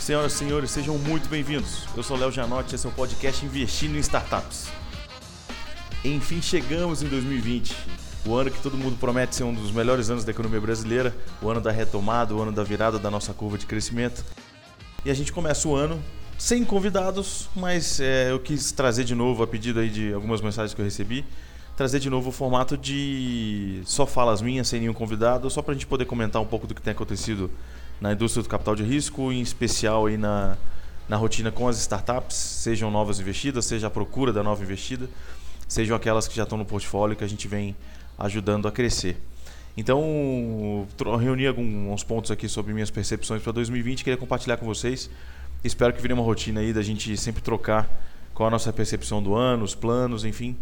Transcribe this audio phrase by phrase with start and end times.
[0.00, 1.86] Senhoras e senhores, sejam muito bem-vindos.
[1.94, 4.68] Eu sou Léo Janotti, esse é o podcast Investindo em Startups.
[6.02, 7.76] Enfim, chegamos em 2020,
[8.24, 11.50] o ano que todo mundo promete ser um dos melhores anos da economia brasileira, o
[11.50, 14.24] ano da retomada, o ano da virada da nossa curva de crescimento.
[15.04, 16.02] E a gente começa o ano
[16.38, 20.72] sem convidados, mas é, eu quis trazer de novo, a pedido aí de algumas mensagens
[20.72, 21.26] que eu recebi,
[21.76, 25.74] trazer de novo o formato de só falas minhas, sem nenhum convidado, só para a
[25.74, 27.50] gente poder comentar um pouco do que tem acontecido
[28.00, 30.56] na indústria do capital de risco, em especial aí na,
[31.08, 35.08] na rotina com as startups, sejam novas investidas, seja a procura da nova investida,
[35.68, 37.76] sejam aquelas que já estão no portfólio que a gente vem
[38.18, 39.16] ajudando a crescer.
[39.76, 40.86] Então,
[41.18, 45.08] reuni alguns pontos aqui sobre minhas percepções para 2020, queria compartilhar com vocês.
[45.62, 47.88] Espero que vire uma rotina aí da gente sempre trocar
[48.34, 50.56] qual a nossa percepção do ano, os planos, enfim.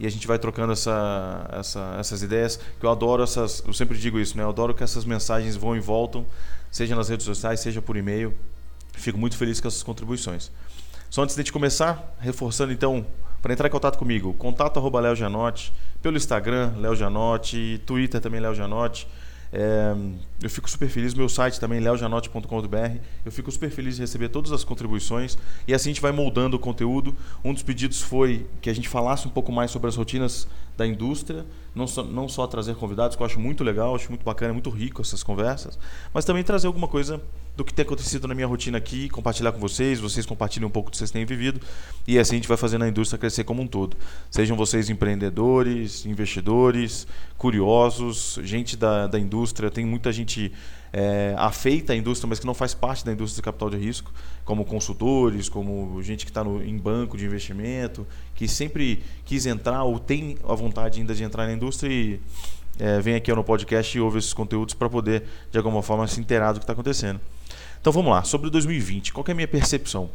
[0.00, 3.96] E a gente vai trocando essa, essa, essas ideias, que eu adoro essas, eu sempre
[3.98, 4.42] digo isso, né?
[4.42, 6.26] Eu adoro que essas mensagens vão e voltam
[6.70, 8.34] seja nas redes sociais, seja por e-mail.
[8.92, 10.50] Fico muito feliz com essas contribuições.
[11.08, 13.04] Só antes de gente começar, reforçando então,
[13.42, 18.54] para entrar em contato comigo, contato arroba Janotti, pelo Instagram, Léo Janotti, Twitter também, Léo
[18.54, 19.06] Janotti.
[19.52, 19.94] É,
[20.42, 22.98] eu fico super feliz, meu site também, leojanote.com.br.
[23.24, 26.56] Eu fico super feliz de receber todas as contribuições e assim a gente vai moldando
[26.56, 27.14] o conteúdo.
[27.44, 30.86] Um dos pedidos foi que a gente falasse um pouco mais sobre as rotinas da
[30.86, 34.52] indústria, não só, não só trazer convidados, que eu acho muito legal, acho muito bacana,
[34.52, 35.78] muito rico essas conversas,
[36.12, 37.20] mas também trazer alguma coisa
[37.56, 40.88] do que tem acontecido na minha rotina aqui, compartilhar com vocês, vocês compartilhem um pouco
[40.88, 41.60] do que vocês têm vivido
[42.06, 43.96] e assim a gente vai fazendo a indústria crescer como um todo.
[44.30, 50.52] Sejam vocês empreendedores, investidores, curiosos, gente da, da indústria, tem muita gente
[50.92, 54.12] é, afeita à indústria, mas que não faz parte da indústria de capital de risco,
[54.44, 59.98] como consultores, como gente que está em banco de investimento, que sempre quis entrar ou
[59.98, 62.20] tem a vontade ainda de entrar na indústria e
[62.78, 66.18] é, vem aqui no podcast e ouve esses conteúdos para poder, de alguma forma, se
[66.18, 67.20] inteirar do que está acontecendo.
[67.80, 70.10] Então vamos lá, sobre 2020, qual é a minha percepção?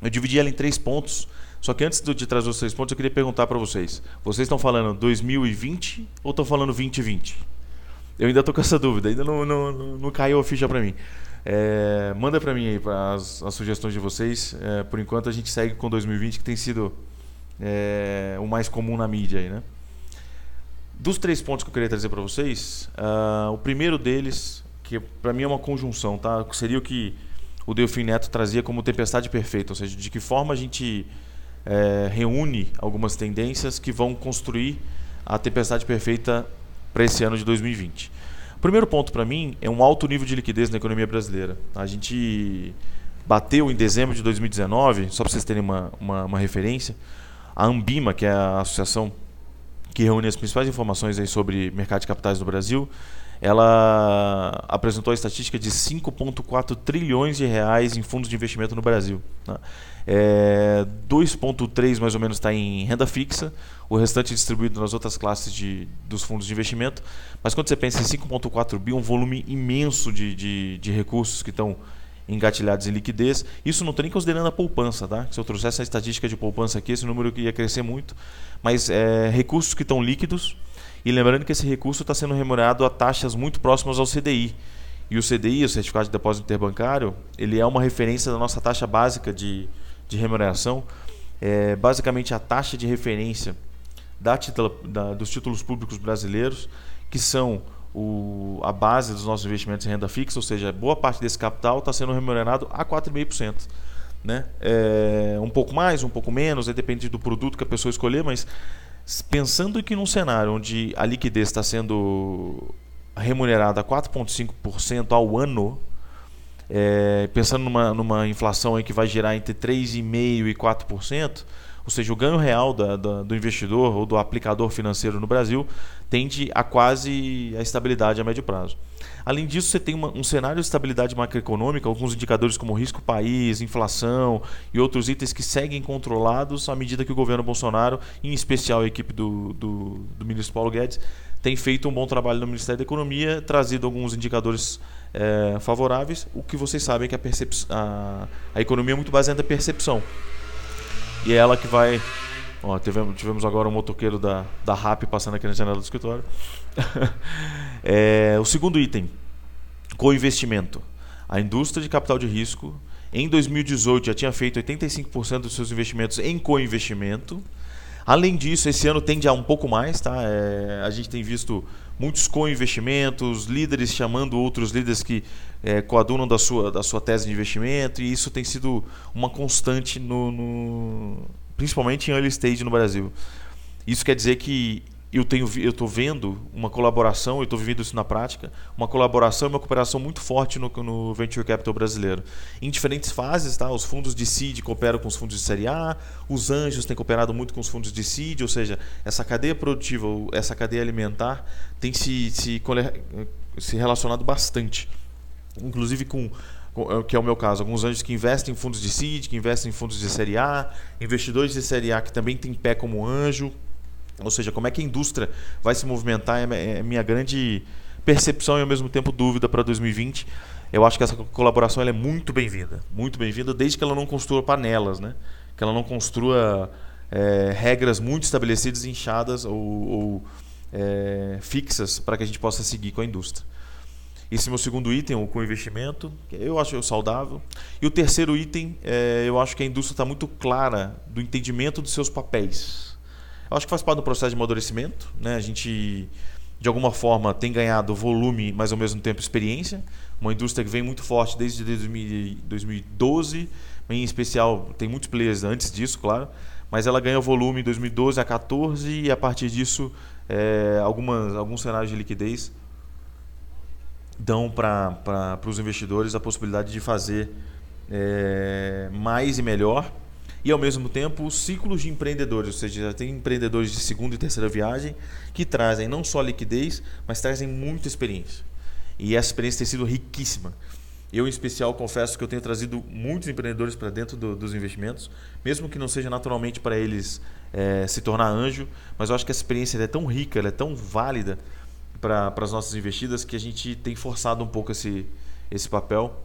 [0.00, 1.26] Eu dividi ela em três pontos,
[1.60, 4.58] só que antes de trazer os três pontos, eu queria perguntar para vocês: vocês estão
[4.58, 7.36] falando 2020 ou estão falando 2020?
[8.18, 10.80] Eu ainda tô com essa dúvida, ainda não, não, não, não caiu a ficha para
[10.80, 10.94] mim.
[11.44, 12.80] É, manda para mim aí
[13.14, 14.56] as, as, sugestões de vocês.
[14.60, 16.92] É, por enquanto a gente segue com 2020, que tem sido
[17.60, 19.62] é, o mais comum na mídia aí, né?
[20.98, 25.32] Dos três pontos que eu queria trazer para vocês, uh, o primeiro deles, que para
[25.32, 26.44] mim é uma conjunção, tá?
[26.52, 27.14] Seria o que
[27.66, 31.04] o Delfim Neto trazia como tempestade perfeita, ou seja, de que forma a gente
[31.66, 34.78] é, reúne algumas tendências que vão construir
[35.24, 36.46] a tempestade perfeita
[36.94, 38.12] para esse ano de 2020.
[38.56, 41.58] O primeiro ponto para mim é um alto nível de liquidez na economia brasileira.
[41.74, 42.72] A gente
[43.26, 46.94] bateu em dezembro de 2019, só para vocês terem uma, uma, uma, referência,
[47.54, 49.12] a Ambima, que é a associação
[49.96, 52.86] que reúne as principais informações aí sobre mercado de capitais no Brasil,
[53.40, 59.22] ela apresentou a estatística de 5,4 trilhões de reais em fundos de investimento no Brasil.
[59.48, 59.56] Né?
[60.06, 63.54] É, 2,3 mais ou menos está em renda fixa,
[63.88, 67.02] o restante é distribuído nas outras classes de, dos fundos de investimento.
[67.42, 71.48] Mas quando você pensa em 5,4 bi, um volume imenso de, de, de recursos que
[71.48, 71.74] estão
[72.28, 73.44] engatilhados em liquidez.
[73.64, 75.26] Isso não estou nem considerando a poupança, tá?
[75.30, 78.16] Se eu trouxesse a estatística de poupança aqui, esse número ia crescer muito.
[78.62, 80.56] Mas é, recursos que estão líquidos.
[81.04, 84.54] E lembrando que esse recurso está sendo remunerado a taxas muito próximas ao CDI.
[85.08, 88.86] E o CDI, o Certificado de Depósito Interbancário, ele é uma referência da nossa taxa
[88.88, 89.68] básica de,
[90.08, 90.82] de remuneração,
[91.40, 93.54] é basicamente a taxa de referência
[94.18, 96.68] da titula, da, dos títulos públicos brasileiros,
[97.08, 97.62] que são
[97.94, 101.78] o, a base dos nossos investimentos em renda fixa, ou seja, boa parte desse capital
[101.78, 103.68] está sendo remunerado a 4,5%.
[104.22, 104.44] Né?
[104.60, 108.46] É, um pouco mais, um pouco menos, depende do produto que a pessoa escolher, mas
[109.30, 112.74] pensando que num cenário onde a liquidez está sendo
[113.16, 115.78] remunerada a 4,5% ao ano,
[116.68, 121.44] é, pensando numa, numa inflação aí que vai gerar entre 3,5% e 4%,
[121.86, 125.64] ou seja, o ganho real da, da, do investidor ou do aplicador financeiro no Brasil
[126.10, 128.76] tende a quase a estabilidade a médio prazo.
[129.24, 133.60] Além disso, você tem uma, um cenário de estabilidade macroeconômica, alguns indicadores como risco país,
[133.60, 134.42] inflação
[134.74, 138.86] e outros itens que seguem controlados à medida que o governo Bolsonaro, em especial a
[138.86, 140.98] equipe do, do, do ministro Paulo Guedes,
[141.40, 144.80] tem feito um bom trabalho no Ministério da Economia, trazido alguns indicadores
[145.14, 147.20] é, favoráveis, o que vocês sabem que a,
[147.70, 150.02] a, a economia é muito baseada na percepção.
[151.26, 152.00] E é ela que vai.
[152.62, 156.22] Ó, tivemos, tivemos agora um motoqueiro da, da RAP passando aqui na janela do escritório.
[157.82, 159.10] é, o segundo item:
[159.96, 160.80] co-investimento.
[161.28, 162.80] A indústria de capital de risco,
[163.12, 167.42] em 2018, já tinha feito 85% dos seus investimentos em co-investimento.
[168.06, 170.22] Além disso, esse ano tende a um pouco mais, tá?
[170.22, 171.64] É, a gente tem visto
[171.98, 175.24] muitos co-investimentos, líderes chamando outros líderes que
[175.60, 179.98] é, coadunam da sua, da sua tese de investimento, e isso tem sido uma constante,
[179.98, 181.22] no, no
[181.56, 183.12] principalmente em early stage no Brasil.
[183.84, 184.84] Isso quer dizer que
[185.16, 189.48] eu tenho eu estou vendo uma colaboração, eu estou vivendo isso na prática, uma colaboração
[189.48, 192.22] e uma cooperação muito forte no, no, venture capital brasileiro.
[192.60, 193.70] Em diferentes fases, tá?
[193.70, 195.96] Os fundos de seed cooperam com os fundos de série A,
[196.28, 200.06] os anjos têm cooperado muito com os fundos de seed, ou seja, essa cadeia produtiva,
[200.32, 201.44] essa cadeia alimentar
[201.80, 202.62] tem se se,
[203.58, 204.88] se relacionado bastante,
[205.62, 206.30] inclusive com
[207.08, 209.70] que é o meu caso, alguns anjos que investem em fundos de seed, que investem
[209.70, 210.70] em fundos de série A,
[211.00, 213.50] investidores de série A que também têm pé como anjo,
[214.22, 215.30] ou seja, como é que a indústria
[215.62, 217.62] vai se movimentar é, é minha grande
[218.04, 220.26] percepção e ao mesmo tempo dúvida para 2020.
[220.72, 224.42] Eu acho que essa colaboração é muito bem-vinda, muito bem-vinda, desde que ela não construa
[224.42, 225.14] panelas, né?
[225.56, 226.70] que ela não construa
[227.10, 230.24] é, regras muito estabelecidas, inchadas ou, ou
[230.72, 233.44] é, fixas para que a gente possa seguir com a indústria.
[234.30, 237.40] Esse é meu segundo item, o com investimento, eu acho saudável.
[237.80, 241.80] E o terceiro item, é, eu acho que a indústria está muito clara do entendimento
[241.80, 242.95] dos seus papéis.
[243.50, 245.12] Acho que faz parte do processo de amadurecimento.
[245.20, 245.36] Né?
[245.36, 246.08] A gente,
[246.60, 249.84] de alguma forma, tem ganhado volume, mas ao mesmo tempo experiência.
[250.20, 253.48] Uma indústria que vem muito forte desde 2012,
[253.88, 256.28] em especial tem muitos players antes disso, claro,
[256.70, 259.92] mas ela ganhou volume em 2012 a 14 e a partir disso
[260.28, 262.50] é, algumas, alguns cenários de liquidez
[264.18, 267.30] dão para os investidores a possibilidade de fazer
[267.90, 269.92] é, mais e melhor
[270.46, 274.18] e ao mesmo tempo ciclos de empreendedores, ou seja, já tem empreendedores de segunda e
[274.18, 274.94] terceira viagem
[275.34, 278.44] que trazem não só liquidez, mas trazem muita experiência.
[278.96, 280.54] E essa experiência tem sido riquíssima.
[281.12, 285.10] Eu, em especial, confesso que eu tenho trazido muitos empreendedores para dentro do, dos investimentos,
[285.44, 287.20] mesmo que não seja naturalmente para eles
[287.52, 290.76] é, se tornar anjo, mas eu acho que essa experiência é tão rica, é tão
[290.76, 291.40] válida
[292.00, 295.06] para as nossas investidas que a gente tem forçado um pouco esse,
[295.50, 296.24] esse papel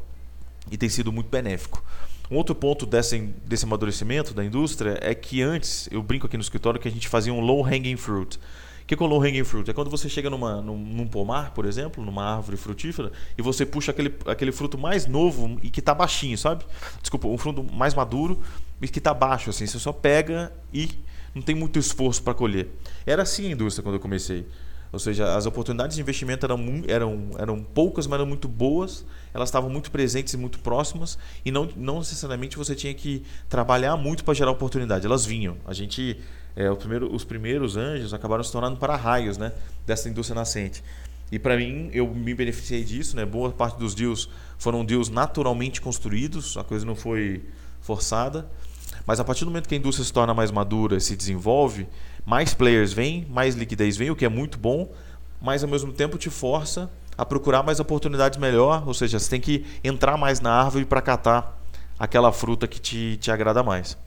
[0.70, 1.84] e tem sido muito benéfico.
[2.32, 6.42] Um outro ponto desse, desse amadurecimento da indústria é que antes, eu brinco aqui no
[6.42, 8.38] escritório, que a gente fazia um low hanging fruit.
[8.38, 9.70] O que é o low hanging fruit?
[9.70, 13.92] É quando você chega num, num, pomar, por exemplo, numa árvore frutífera, e você puxa
[13.92, 16.64] aquele, aquele fruto mais novo e que está baixinho, sabe?
[17.02, 18.40] Desculpa, um fruto mais maduro
[18.82, 19.68] e que está baixo, assim.
[19.68, 20.90] Você só pega e
[21.36, 22.70] não tem muito esforço para colher.
[23.06, 24.48] Era assim a indústria quando eu comecei.
[24.92, 29.48] Ou seja, as oportunidades de investimento eram, eram, eram poucas, mas eram muito boas, elas
[29.48, 34.24] estavam muito presentes e muito próximas, e não, não necessariamente você tinha que trabalhar muito
[34.26, 35.56] para gerar oportunidade, elas vinham.
[35.66, 36.20] A gente,
[36.56, 39.54] é, o primeiro, os primeiros anjos acabaram se tornando para-raios né,
[39.86, 40.84] dessa indústria nascente.
[41.32, 43.26] E para mim, eu me beneficiei disso, né?
[43.26, 44.28] boa parte dos deals
[44.58, 47.42] foram deals naturalmente construídos, a coisa não foi
[47.80, 48.46] forçada.
[49.06, 51.88] Mas a partir do momento que a indústria se torna mais madura, se desenvolve,
[52.26, 54.92] mais players vêm, mais liquidez vem, o que é muito bom,
[55.42, 59.42] mas ao mesmo tempo te força a procurar mais oportunidades melhor, ou seja, você tem
[59.42, 61.60] que entrar mais na árvore para catar
[62.00, 63.98] aquela fruta que te, te agrada mais.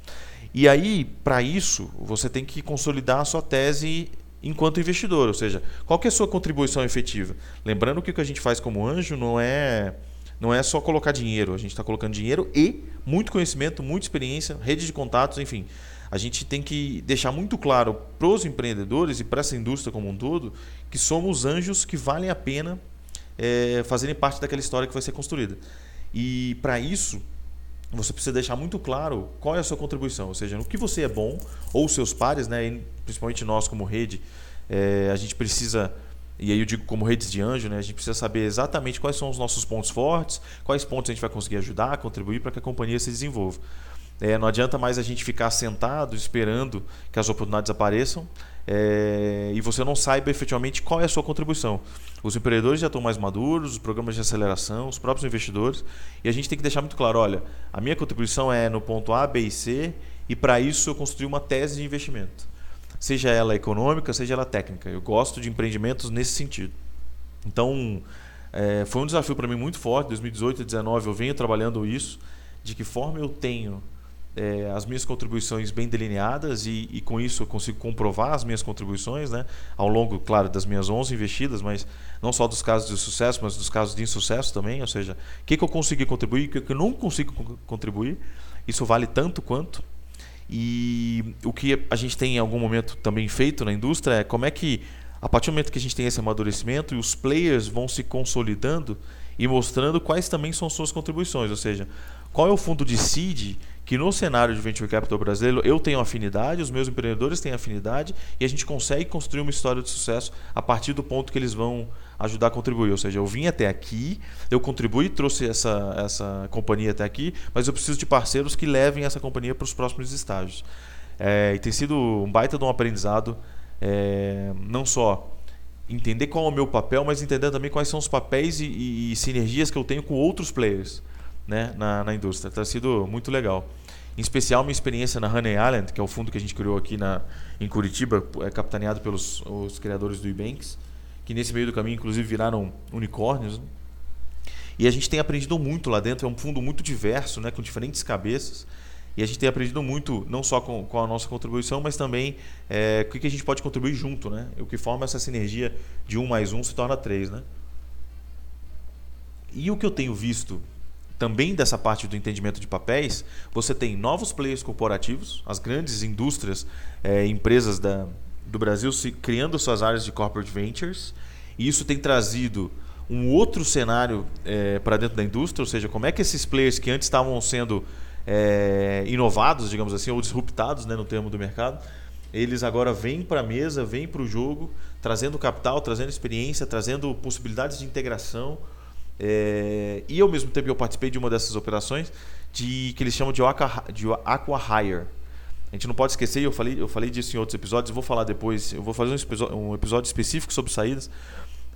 [0.53, 4.11] E aí, para isso, você tem que consolidar a sua tese
[4.43, 7.35] enquanto investidor, ou seja, qual que é a sua contribuição efetiva?
[7.65, 9.95] Lembrando que o que a gente faz como anjo não é
[10.41, 14.59] não é só colocar dinheiro, a gente está colocando dinheiro e muito conhecimento, muita experiência,
[14.61, 15.65] rede de contatos, enfim.
[16.11, 20.09] A gente tem que deixar muito claro para os empreendedores e para essa indústria como
[20.09, 20.53] um todo
[20.91, 22.79] que somos anjos que valem a pena
[23.37, 25.59] é, fazerem parte daquela história que vai ser construída.
[26.13, 27.21] E para isso,
[27.91, 31.03] você precisa deixar muito claro qual é a sua contribuição, ou seja, no que você
[31.03, 31.39] é bom,
[31.73, 34.21] ou seus pares, né, principalmente nós como rede,
[34.69, 35.93] é, a gente precisa
[36.39, 37.79] e aí eu digo como redes de anjo, né?
[37.79, 41.21] A gente precisa saber exatamente quais são os nossos pontos fortes, quais pontos a gente
[41.21, 43.61] vai conseguir ajudar, contribuir para que a companhia se desenvolva.
[44.21, 48.29] É, não adianta mais a gente ficar sentado esperando que as oportunidades apareçam
[48.67, 51.81] é, e você não saiba efetivamente qual é a sua contribuição.
[52.23, 55.85] Os empreendedores já estão mais maduros, os programas de aceleração, os próprios investidores,
[56.23, 57.43] e a gente tem que deixar muito claro: olha,
[57.73, 59.93] a minha contribuição é no ponto A, B e C,
[60.29, 62.55] e para isso eu construí uma tese de investimento
[63.05, 64.89] seja ela econômica, seja ela técnica.
[64.89, 66.73] Eu gosto de empreendimentos nesse sentido.
[67.47, 68.03] Então,
[68.51, 70.09] é, foi um desafio para mim muito forte.
[70.09, 72.19] 2018 e 2019 eu venho trabalhando isso,
[72.63, 73.83] de que forma eu tenho
[74.37, 78.63] é, as minhas contribuições bem delineadas e, e, com isso eu consigo comprovar as minhas
[78.63, 81.87] contribuições né, ao longo, claro, das minhas 11 investidas, mas
[82.21, 85.45] não só dos casos de sucesso, mas dos casos de insucesso também, ou seja, o
[85.45, 88.19] que, que eu consegui contribuir o que, que eu não consigo contribuir,
[88.67, 89.83] isso vale tanto quanto.
[90.49, 94.45] E o que a gente tem em algum momento também feito na indústria é como
[94.45, 94.83] é que,
[95.23, 98.03] a partir do momento que a gente tem esse amadurecimento, e os players vão se
[98.03, 98.99] consolidando
[99.39, 101.51] e mostrando quais também são suas contribuições.
[101.51, 101.89] Ou seja,
[102.33, 106.01] qual é o fundo de seed que no cenário de venture capital brasileiro eu tenho
[106.01, 110.33] afinidade, os meus empreendedores têm afinidade e a gente consegue construir uma história de sucesso
[110.55, 111.89] a partir do ponto que eles vão
[112.19, 112.91] ajudar a contribuir.
[112.91, 117.67] Ou seja, eu vim até aqui, eu contribuí, trouxe essa, essa companhia até aqui, mas
[117.67, 120.65] eu preciso de parceiros que levem essa companhia para os próximos estágios.
[121.19, 123.37] É, e tem sido um baita de um aprendizado,
[123.81, 125.31] é, não só
[125.89, 129.13] entender qual é o meu papel, mas entender também quais são os papéis e, e,
[129.13, 131.03] e sinergias que eu tenho com outros players
[131.47, 132.51] né, na, na indústria.
[132.51, 133.69] Tem sido muito legal.
[134.17, 136.77] Em especial, minha experiência na Honey Island, que é o fundo que a gente criou
[136.77, 137.21] aqui na,
[137.61, 140.79] em Curitiba, é capitaneado pelos os criadores do Ebanks,
[141.25, 143.59] que nesse meio do caminho, inclusive, viraram unicórnios.
[143.59, 143.65] Né?
[144.79, 146.27] E a gente tem aprendido muito lá dentro.
[146.29, 148.67] É um fundo muito diverso, né, com diferentes cabeças.
[149.17, 152.37] E a gente tem aprendido muito, não só com, com a nossa contribuição, mas também
[152.69, 154.29] é, o que a gente pode contribuir junto.
[154.29, 154.49] Né?
[154.59, 155.75] O que forma essa sinergia
[156.07, 157.31] de um mais um se torna três.
[157.31, 157.43] Né?
[159.53, 160.61] E o que eu tenho visto
[161.19, 166.67] também dessa parte do entendimento de papéis, você tem novos players corporativos, as grandes indústrias,
[167.03, 168.07] é, empresas da,
[168.47, 171.15] do Brasil se, criando suas áreas de corporate ventures,
[171.59, 172.71] e isso tem trazido
[173.09, 176.79] um outro cenário é, para dentro da indústria, ou seja, como é que esses players
[176.79, 177.85] que antes estavam sendo
[178.27, 181.79] é, inovados, digamos assim, ou disruptados né, no termo do mercado,
[182.33, 187.15] eles agora vêm para a mesa, vêm para o jogo, trazendo capital, trazendo experiência, trazendo
[187.15, 188.59] possibilidades de integração,
[189.19, 192.13] é, e ao mesmo tempo eu participei de uma dessas operações
[192.53, 195.07] de que eles chamam de aqua, de aqua hire.
[195.71, 198.23] A gente não pode esquecer, eu falei, eu falei disso em outros episódios, vou falar
[198.25, 201.11] depois, eu vou fazer um episódio, um episódio específico sobre saídas,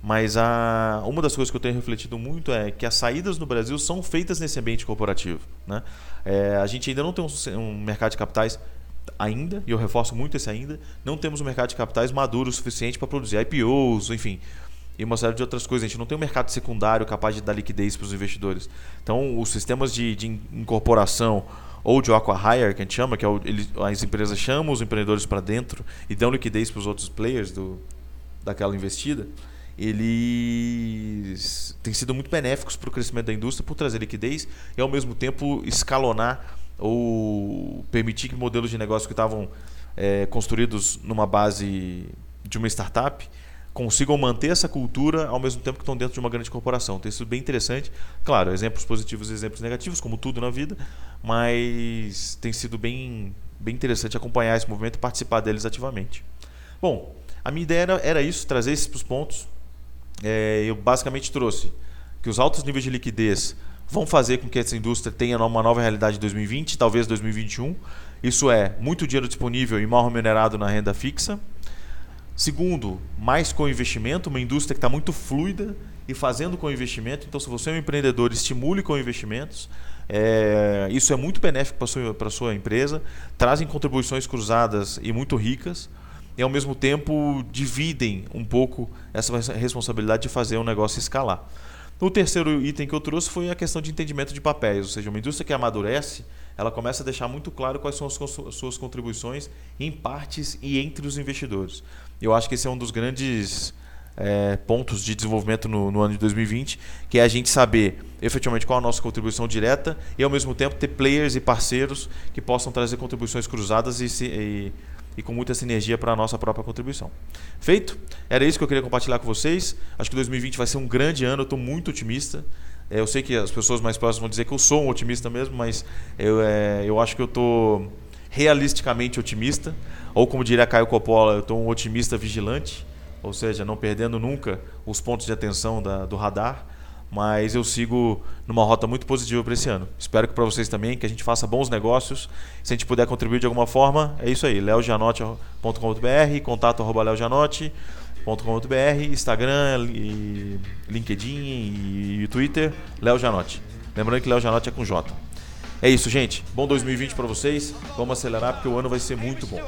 [0.01, 3.45] mas a, uma das coisas que eu tenho refletido muito é que as saídas no
[3.45, 5.41] Brasil são feitas nesse ambiente corporativo.
[5.67, 5.83] Né?
[6.23, 8.57] É, a gente ainda não tem um, um mercado de capitais
[9.17, 12.53] ainda, e eu reforço muito esse ainda, não temos um mercado de capitais maduro o
[12.53, 14.39] suficiente para produzir IPOs, enfim,
[14.99, 15.85] e uma série de outras coisas.
[15.85, 18.69] A gente não tem um mercado secundário capaz de dar liquidez para os investidores.
[19.01, 21.45] Então, os sistemas de, de incorporação
[21.81, 24.81] ou de aqua-hire, que a gente chama, que é o, ele, as empresas chamam os
[24.81, 27.79] empreendedores para dentro e dão liquidez para os outros players do,
[28.43, 29.25] daquela investida,
[29.77, 34.89] eles têm sido muito benéficos para o crescimento da indústria por trazer liquidez e, ao
[34.89, 39.47] mesmo tempo, escalonar ou permitir que modelos de negócio que estavam
[39.95, 42.05] é, construídos numa base
[42.43, 43.25] de uma startup
[43.79, 46.99] consigam manter essa cultura ao mesmo tempo que estão dentro de uma grande corporação.
[46.99, 47.89] Tem sido bem interessante.
[48.25, 50.77] Claro, exemplos positivos e exemplos negativos, como tudo na vida,
[51.23, 56.25] mas tem sido bem, bem interessante acompanhar esse movimento e participar deles ativamente.
[56.81, 59.47] Bom, a minha ideia era, era isso, trazer esses pontos.
[60.21, 61.71] É, eu basicamente trouxe
[62.21, 63.55] que os altos níveis de liquidez
[63.87, 67.73] vão fazer com que essa indústria tenha uma nova realidade em 2020, talvez 2021.
[68.21, 71.39] Isso é muito dinheiro disponível e mal remunerado na renda fixa.
[72.39, 75.75] Segundo, mais com investimento, uma indústria que está muito fluida
[76.07, 77.27] e fazendo com investimento.
[77.27, 79.69] Então, se você é um empreendedor, estimule com investimentos.
[80.07, 83.01] É, isso é muito benéfico para a sua, sua empresa.
[83.37, 85.89] Trazem contribuições cruzadas e muito ricas.
[86.37, 91.45] E, ao mesmo tempo, dividem um pouco essa responsabilidade de fazer um negócio escalar.
[92.01, 95.09] O terceiro item que eu trouxe foi a questão de entendimento de papéis, ou seja,
[95.09, 96.23] uma indústria que amadurece,
[96.55, 98.13] ela começa a deixar muito claro quais são as
[98.55, 101.83] suas contribuições em partes e entre os investidores.
[102.21, 103.73] Eu acho que esse é um dos grandes
[104.15, 106.79] é, pontos de desenvolvimento no, no, ano de 2020,
[107.09, 110.75] que é a gente saber efetivamente qual a nossa contribuição direta e ao mesmo tempo
[110.75, 114.73] ter players e parceiros que possam trazer contribuições cruzadas e, se, e
[115.17, 117.11] e com muita sinergia para a nossa própria contribuição.
[117.59, 117.97] Feito?
[118.29, 119.75] Era isso que eu queria compartilhar com vocês.
[119.97, 122.45] Acho que 2020 vai ser um grande ano, eu estou muito otimista.
[122.89, 125.29] É, eu sei que as pessoas mais próximas vão dizer que eu sou um otimista
[125.29, 125.85] mesmo, mas
[126.17, 127.91] eu, é, eu acho que eu estou
[128.29, 129.75] realisticamente otimista.
[130.13, 132.85] Ou como diria Caio Coppola, eu estou um otimista vigilante,
[133.21, 136.65] ou seja, não perdendo nunca os pontos de atenção da, do radar
[137.11, 139.87] mas eu sigo numa rota muito positiva para esse ano.
[139.97, 142.29] Espero que para vocês também, que a gente faça bons negócios.
[142.63, 149.03] Se a gente puder contribuir de alguma forma, é isso aí, leojanote.com.br, contato arroba leojanote.com.br,
[149.11, 153.61] Instagram, e LinkedIn e Twitter, Leo Janote.
[153.95, 155.11] Lembrando que Leo Janote é com J.
[155.81, 156.43] É isso, gente.
[156.53, 157.73] Bom 2020 para vocês.
[157.95, 159.61] Vamos acelerar porque o ano vai ser muito bom.